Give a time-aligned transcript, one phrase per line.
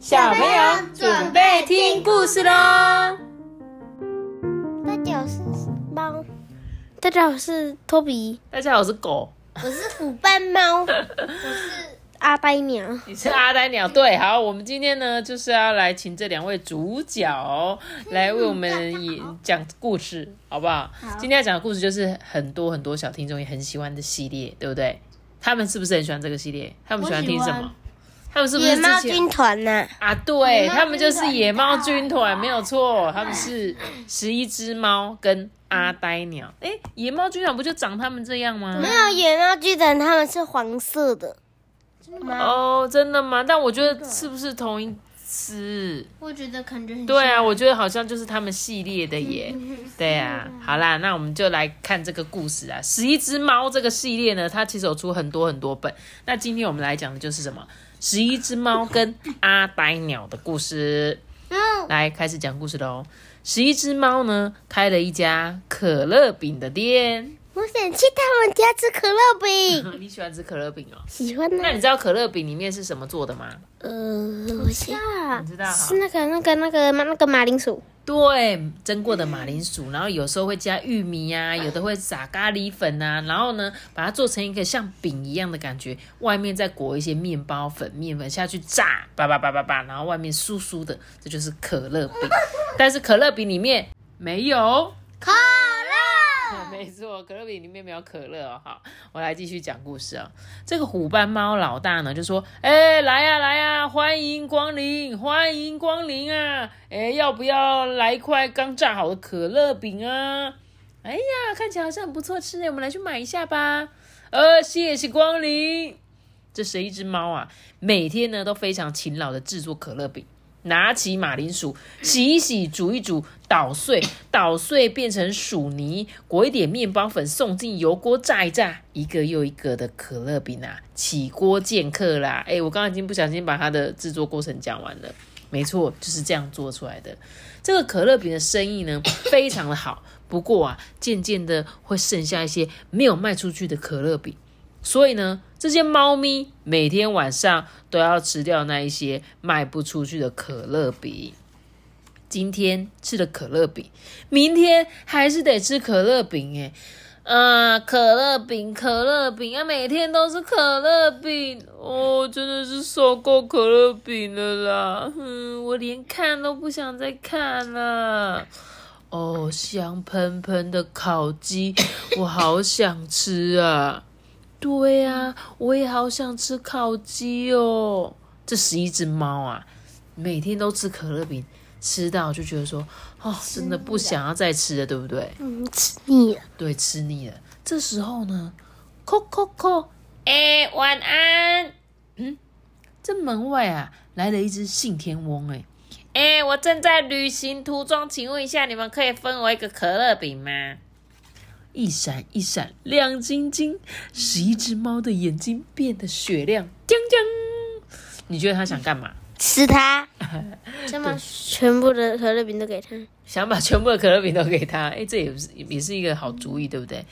[0.00, 2.50] 小朋友准备听故事喽！
[4.86, 6.24] 大家好，我是猫。
[6.98, 8.40] 大家好，我是托比。
[8.50, 9.30] 大家好，我是狗。
[9.56, 10.84] 我是虎斑猫。
[10.88, 12.82] 我是阿呆鸟。
[13.04, 13.86] 你是阿呆鸟？
[13.88, 17.78] 对，好，我们今天呢就是要来请这两位主角
[18.10, 20.90] 来为我们演讲故事，好不好？
[21.18, 24.98] 今天要讲的故事就是很多很多小听众也很喜欢的系列，对不对？
[25.42, 26.74] 他们是不是很喜欢这个系列？
[26.86, 27.70] 他们喜欢听什么？
[28.32, 29.86] 他们是不是野猫军团呢？
[29.98, 33.10] 啊，对他们就是野猫军团，没有错。
[33.12, 33.74] 他们是
[34.06, 36.52] 十一只猫跟阿呆鸟。
[36.60, 38.78] 哎，野猫军团不就长他们这样吗？
[38.80, 41.36] 没有野猫军团，他们是黄色的。
[42.28, 43.44] 哦，真的吗？
[43.46, 44.94] 但我觉得是不是同一
[45.32, 46.04] 只？
[46.18, 49.54] 我觉得感觉很对啊，我觉得好像就是他们系列的耶。
[49.96, 52.82] 对啊，好啦，那我们就来看这个故事啊。
[52.82, 55.94] 十一只猫这个系列呢，它其实有出很多很多本。
[56.26, 57.64] 那今天我们来讲的就是什么？
[58.00, 61.20] 十一只猫跟阿呆鸟的故事，
[61.88, 63.04] 来开始讲故事喽。
[63.44, 67.36] 十一只猫呢，开了一家可乐饼的店。
[67.72, 69.92] 去他们家吃可乐饼。
[70.00, 70.98] 你喜欢吃可乐饼哦？
[71.08, 71.48] 喜欢。
[71.58, 73.48] 那你知道可乐饼里面是什么做的吗？
[73.78, 77.82] 呃，我知道，你知道是那个那个那个那个马铃薯。
[78.04, 92.28] 对，蒸过的马铃薯，然后有时候会加玉米呀， 有的会撒咖喱粉啊，然后呢，把它做成一个像饼一样的感觉，外面再裹一些面包粉、面粉下去炸，叭叭叭叭叭，然后外面酥酥的，这就是可乐饼。
[92.76, 93.86] 但是可乐饼里面
[94.18, 95.30] 没有可。
[96.80, 98.58] 没错，可乐饼里面没有可乐哦。
[98.64, 98.80] 好，
[99.12, 100.32] 我来继续讲故事啊。
[100.64, 106.70] 这个虎斑猫老大呢，就说：“哎，来呀来呀，欢迎光临，欢迎光临啊！
[106.88, 110.54] 哎，要不要来一块刚炸好的可乐饼啊？
[111.02, 113.90] 哎呀，看起来好像很不错吃呢，我们来去买一下吧。
[114.30, 115.98] 呃，谢谢光临。
[116.54, 120.24] 这是一只猫啊，每天呢都非常勤劳的制作可乐饼。”
[120.62, 132.44] 拿起马铃薯，洗一洗，煮一煮，捣碎，捣碎变成薯泥，裹一点面包粉，送进油锅炸一炸，一个又一个的可乐饼啊，起锅见客啦！
[132.46, 135.14] 哎，我刚刚已经不小心把它的制作过程讲完了，
[135.48, 137.16] 没错，就是这样做出来的。
[137.62, 139.00] 这个可乐饼的生意呢，
[139.30, 144.34] 非常的好，不过啊，渐渐的会剩下一些没有卖出去的可乐饼。
[144.82, 151.32] 所以呢，这些猫咪每天晚上都要吃掉那一些卖不出去的可乐饼。
[152.28, 153.90] 今天吃了可乐饼，
[154.28, 156.72] 明天还是得吃可乐饼诶
[157.24, 165.12] 啊，可乐饼，可乐饼啊，每天都是可乐饼哦，真的是受够可乐饼了啦！
[165.18, 168.46] 嗯，我连看都不想再看了。
[169.10, 171.74] 哦，香喷喷的烤鸡，
[172.16, 174.04] 我好想吃啊！
[174.60, 178.14] 对呀，我也好想吃烤鸡哦。
[178.46, 179.66] 这十一只猫啊，
[180.14, 181.42] 每天都吃可乐饼，
[181.80, 182.86] 吃到就觉得说，
[183.22, 185.32] 哦，真的不想要再吃了，对不对？
[185.38, 186.40] 嗯，吃腻了。
[186.58, 187.34] 对，吃腻了。
[187.64, 188.52] 这时候呢，
[189.06, 189.86] 叩叩叩，
[190.26, 191.72] 哎，晚安。
[192.16, 192.36] 嗯，
[193.02, 195.64] 这门外啊，来了一只信天翁，哎，
[196.12, 200.76] 哎，我正在旅行途中，请问一下，你们可以分我一个可乐饼吗？
[201.72, 203.78] 一闪一闪亮晶晶，
[204.12, 206.68] 十一只猫的眼睛变得雪亮。
[206.86, 207.20] 将将，
[208.28, 209.12] 你觉得它想干嘛？
[209.38, 210.06] 吃它？
[210.86, 212.96] 想把全部的可乐饼都给它？
[213.24, 214.88] 想把全部的可乐饼都给它？
[214.88, 217.04] 哎，这也是也是一个好主意，对不对？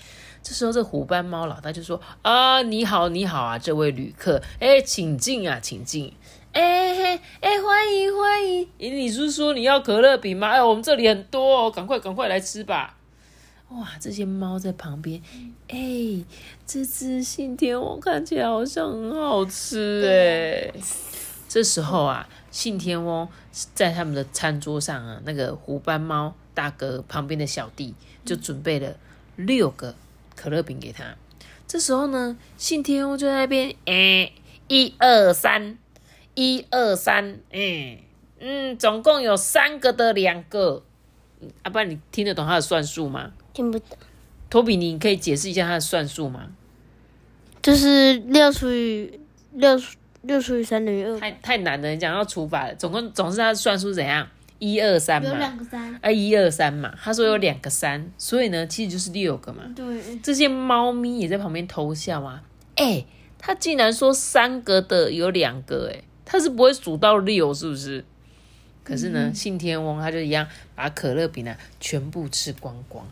[0.43, 6.13] 这时候，这虎斑猫老大就说：“啊，你好，你好啊，这位旅客，哎，请进啊，请进。
[6.53, 8.69] 哎嘿，哎，欢迎欢迎。
[8.79, 10.49] 你是说你要可乐饼吗？
[10.49, 12.97] 哎，我们这里很多哦，赶快赶快来吃吧。”
[13.71, 15.23] 哇，这些猫在旁边，
[15.69, 16.25] 哎，
[16.67, 20.73] 这只信天翁看起来好像很好吃哎。
[21.49, 23.29] 这时候啊，信天翁
[23.75, 28.97] 在他们的餐桌上啊，那个虎斑猫大哥旁边的小弟就准备了
[29.37, 29.95] 六个
[30.35, 31.17] 可乐饼给他。
[31.67, 34.33] 这时候呢，信天翁就在那边，哎，
[34.69, 35.77] 一二三，
[36.35, 37.99] 一二三，嗯，
[38.41, 40.83] 嗯，总共有三个的两个。
[41.63, 43.33] 阿爸，你听得懂他的算术吗？
[43.59, 43.99] 听不懂。
[44.49, 46.49] 托比，你可以解释一下它的算术吗？
[47.61, 49.19] 就是六除以
[49.55, 49.77] 六
[50.23, 51.19] 六除以三等于二。
[51.19, 54.29] 太太难了，你讲要除法，总共总是他的算术怎样？
[54.61, 55.29] 一二三嘛。
[55.29, 55.99] 有两个三。
[56.01, 59.65] 哎，一二三嘛，他说有两个三，所以呢，其实就是六个嘛。
[59.75, 60.17] 对。
[60.23, 62.45] 这些猫咪也在旁边偷笑啊！
[62.77, 63.05] 哎，
[63.41, 68.05] 他竟然说三个的有两个，哎，他是不会数到六，是不是？
[68.85, 70.47] 可是呢，信天翁他就一样
[70.77, 73.05] 把可乐饼呢全部吃光光，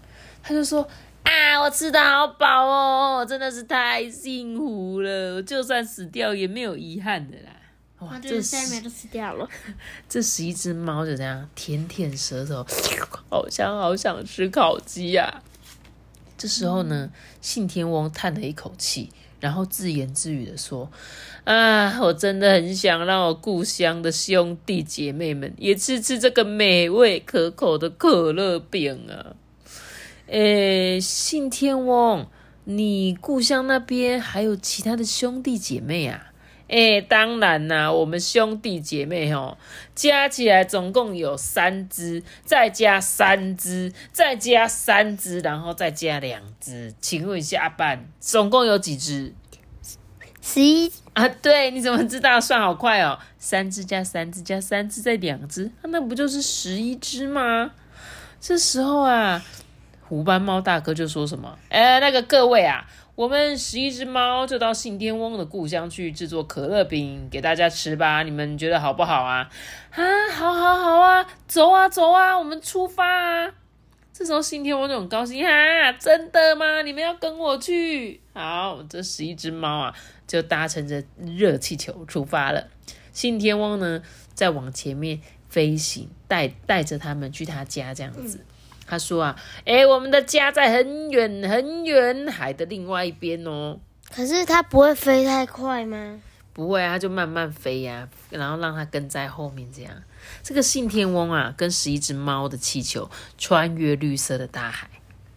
[0.49, 0.81] 他就说
[1.25, 7.51] 啊，我吃的好饱哦，真的是太幸福了，就算死掉也没有遗憾的啦。
[7.99, 9.49] 哇，这得下一秒十就死掉了。
[10.09, 12.65] 这十一只猫就这样舔舔舌头，
[13.29, 15.43] 好香好想吃烤鸡呀、
[16.39, 17.11] 这时候呢，
[17.41, 19.11] 信天翁叹了一口气，
[19.41, 20.89] 然后自言自语的说
[21.43, 29.35] ：“啊，我真的很想让我故乡的兄弟姐妹们也吃吃这个美味可口的可乐饼啊！”
[30.27, 32.27] 诶，信天翁，
[32.65, 36.33] 你故乡那边还有其他的兄弟姐妹啊？
[36.69, 39.57] 哎，当然啦，我们兄弟姐妹哦，
[39.95, 46.93] 加起来总共有三只，再加三只，再加三只，然后再加两只。
[47.01, 49.33] 请问一下，阿半，总共有几只
[50.43, 51.29] 十一，啊？
[51.29, 52.41] 对，你怎么知道？
[52.41, 57.71] 算好快哦，三只加三只加三只再两只，啊那不就是十一只吗？
[58.41, 59.41] 这时候啊，
[60.09, 61.59] 虎斑猫大哥就说什么？
[61.69, 69.51] 哎，那个各位啊，我们十一只猫就到信天翁的故乡去制作可乐饼给大家吃吧，你们觉得好不好啊？
[69.91, 73.53] 啊，好好好啊，走啊走啊，我们出发啊！
[74.13, 76.83] 这时候信天翁就很高兴哈、真的吗？
[76.83, 78.21] 你们要跟我去？
[78.33, 79.95] 好，这十一只猫啊，
[80.27, 81.03] 就搭乘着
[81.37, 82.69] 热气球出发了。
[83.13, 84.01] 信天翁呢，
[84.35, 88.45] 再往前面飞行，带带着他们去他家这样子。
[88.87, 93.79] 他说啊，诶，我们的家在很远很远海的另外一边哦。
[94.15, 96.21] 可是它不会飞太快吗？
[96.53, 99.93] 不会啊，它就慢慢飞呀、然后让它跟在后面这样。
[100.43, 104.89] 这个信天翁啊，跟十一只猫的气球穿越绿色的大海，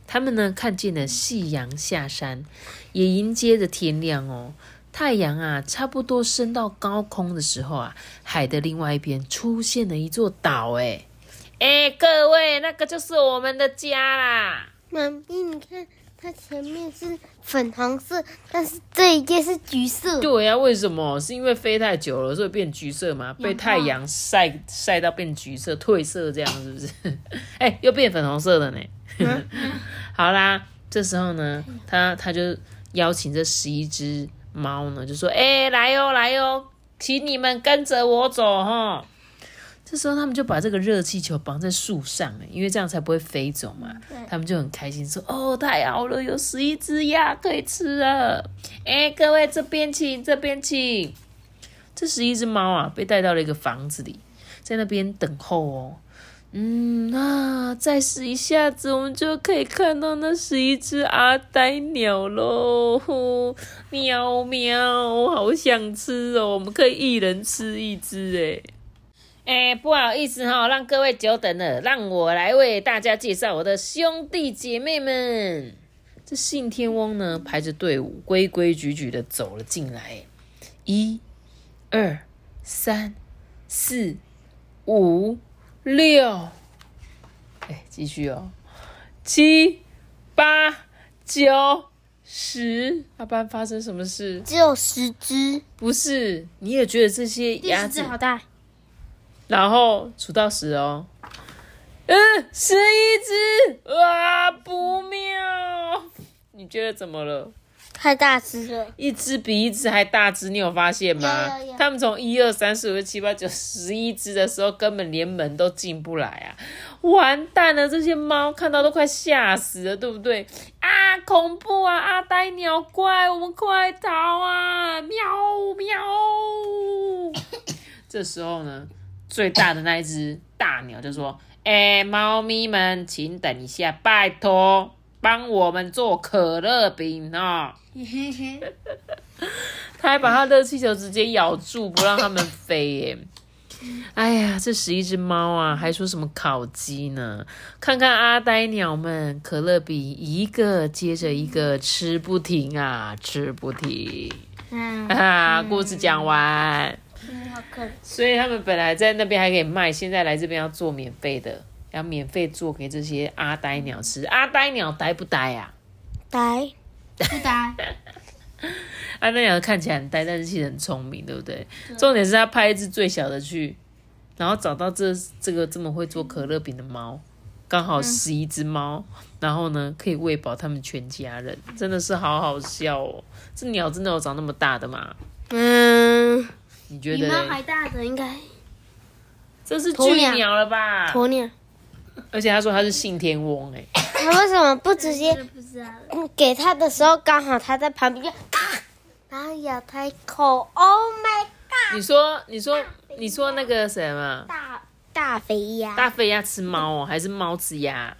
[0.08, 2.46] 他们呢看见了夕阳下山，
[2.94, 4.54] 也迎接着天亮哦。
[4.92, 11.06] 太阳啊，差不多升到高空的时候啊，海的另外一边出现了一座岛，哎
[11.60, 12.39] 哎，各位，
[12.70, 14.70] 那个就是我们的家啦。
[14.92, 20.20] 妈咪，你看它前面是粉红色，但是这一页是橘色。
[20.20, 21.20] 对呀、为什么？
[21.20, 23.34] 是因为飞太久了，所以变橘色嘛？
[23.34, 26.88] 被太阳晒晒到变橘色、褪色，这样是不是？
[27.58, 28.80] 哎、又变粉红色了呢。
[30.16, 32.56] 好啦，这时候呢，他他就
[32.94, 36.68] 邀请这十一只猫呢，就说：“哎、来哟、来哟、
[37.00, 39.04] 请你们跟着我走哈。”
[39.90, 43.92] 这时候他们就把这个热气球绑在树上，哎因为这样才不会飞走嘛。
[44.30, 48.48] 他们就很开心说：“哦，太好了，有十一只鸭可以吃了！
[48.86, 51.12] 哎，各位这边请，这边请。”
[51.96, 54.20] 这十一只猫啊，被带到了一个房子里，
[54.62, 55.96] 在那边等候哦。
[56.52, 63.00] 嗯啊，再试一下子，我们就可以看到那十一只阿呆鸟喽！
[63.00, 63.56] 呼
[63.90, 66.54] 喵喵，好想吃哦！
[66.54, 68.79] 我们可以一人吃一只哎。
[69.50, 75.76] 哎，不好意思哈、让各位久等了，让我来为大家介绍我的兄弟姐妹们。
[76.24, 80.22] 这信天翁呢，排着队伍，规规矩矩的走了进来。
[80.86, 81.20] 一、
[81.90, 82.20] 二、
[82.62, 83.16] 三、
[83.68, 84.18] 四、
[84.86, 85.40] 五、
[85.82, 86.50] 六，
[87.62, 88.52] 哎，继续哦，
[89.24, 89.82] 七、
[90.36, 90.86] 八、
[91.26, 91.86] 九、
[92.24, 93.04] 十。
[93.18, 94.42] 阿班发生什么事？
[94.42, 98.44] 只有十只，不是，你也觉得这些第鸭子好大。
[99.50, 101.08] 然后数到十哦，
[102.06, 102.16] 嗯，
[102.54, 106.04] 十一只，哇，不妙！
[106.52, 107.52] 你觉得怎么了？
[107.92, 111.58] 太大只了，一只比一只还大只，你有发现吗？
[111.58, 116.54] 有有有他们从一二三四五六七八九十一只的时候，根本连门都进不来啊！
[117.02, 120.46] 完蛋了，这些猫看到都快吓死了，对不对？
[120.80, 121.98] 啊，恐怖啊！
[121.98, 125.02] 阿呆鸟怪，我们快逃啊！
[125.02, 125.18] 喵
[125.76, 125.98] 喵！
[128.08, 128.88] 这时候呢，
[129.30, 137.74] 最大的那一只大鸟就说：“哎，猫咪们，请等一下，拜托，帮我们做可乐饼哦。
[140.02, 143.18] ”他还把他的气球直接咬住，不让他们飞耶。
[144.14, 147.46] 哎呀，这十一只猫啊，还说什么烤鸡呢？
[147.80, 154.34] 看看阿呆鸟们，可乐饼一个接着一个吃不停啊，吃不停。
[154.72, 157.00] 嗯，啊，故事讲完。
[158.02, 164.24] 所以他们本来在那边还可以卖，现在来这边要做免费的，要免费做给这些阿呆鸟吃。
[164.26, 165.74] 阿呆鸟呆不呆啊？
[166.30, 166.72] 呆，
[167.18, 167.76] 不呆，
[169.20, 171.66] 阿呆鸟看起来很呆，但是其实很聪明，对不对？
[171.98, 173.76] 重点是他派一只最小的去，
[174.38, 177.20] 然后找到这这个这么会做可乐饼的猫，
[177.68, 179.04] 刚好十一只猫，
[179.40, 183.24] 然后呢可以喂饱他们全家人，真的是好好笑哦！
[183.56, 185.16] 这鸟真的有长那么大的吗？
[185.52, 186.48] 嗯，
[186.90, 187.18] 你觉得？
[187.18, 188.36] 比猫还大的应该
[189.66, 191.12] 这是巨鸵鸟鸟了吧？
[191.14, 191.50] 鸵鸟。
[192.32, 193.86] 而且他说他是信天翁、哎。
[193.94, 195.32] 他为什么不直接
[196.10, 198.82] 嗯给他的时候刚好他在旁边咔，
[199.30, 201.96] 然后咬他一口？Oh my god！
[201.96, 202.84] 你说你说
[203.18, 204.82] 你说那个什么大
[205.14, 208.16] 大肥鸭，大肥鸭吃猫哦，还是猫吃鸭？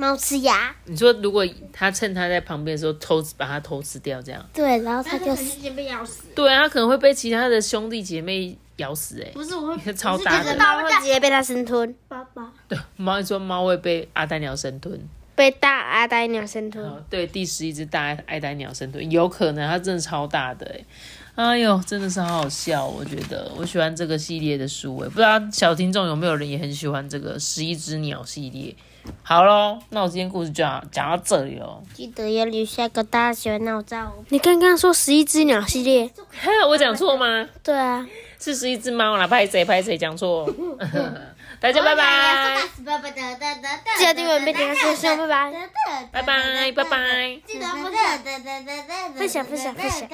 [0.00, 4.42] 猫吃鸭，你说如果它趁它在旁边的时候偷把它偷吃掉，这样。
[4.54, 6.22] 对，然后它就肯定先被咬死。
[6.36, 10.56] 对啊，他可能会被其他的兄弟姐妹咬死哎、不是，我会 超大的。
[10.56, 12.52] 猫会直接被它生吞，爸爸。
[12.68, 15.00] 对，猫说猫会被阿呆鸟生吞。
[15.34, 16.84] 被大阿呆鸟生吞。
[16.84, 20.64] 哦，对，第十一只大爱呆鸟生吞，有可能它真的超大的
[21.34, 23.50] 哎、哎呦，真的是好好笑，我觉得。
[23.56, 28.74] 我喜欢这个系列的书哎，不知道小听众有没有人也很喜欢这个十一只鸟系列？
[29.22, 31.82] 好喽，那我今天故事就要讲到这里喽。
[31.94, 34.12] 记得要留下个大喜欢闹照。
[34.30, 36.10] 你刚刚说十一只鸟系列？
[36.68, 37.46] 我讲错吗？
[37.62, 38.06] 对啊，
[38.40, 40.48] 是十一只猫啦，拍谁拍谁讲错。
[41.60, 42.56] 大家拜拜，
[43.96, 46.22] 记得订阅并点开小铃铛，拜拜。
[46.22, 47.40] 拜拜，拜拜。
[47.44, 47.82] 记得分
[49.16, 50.08] 分享分享分享。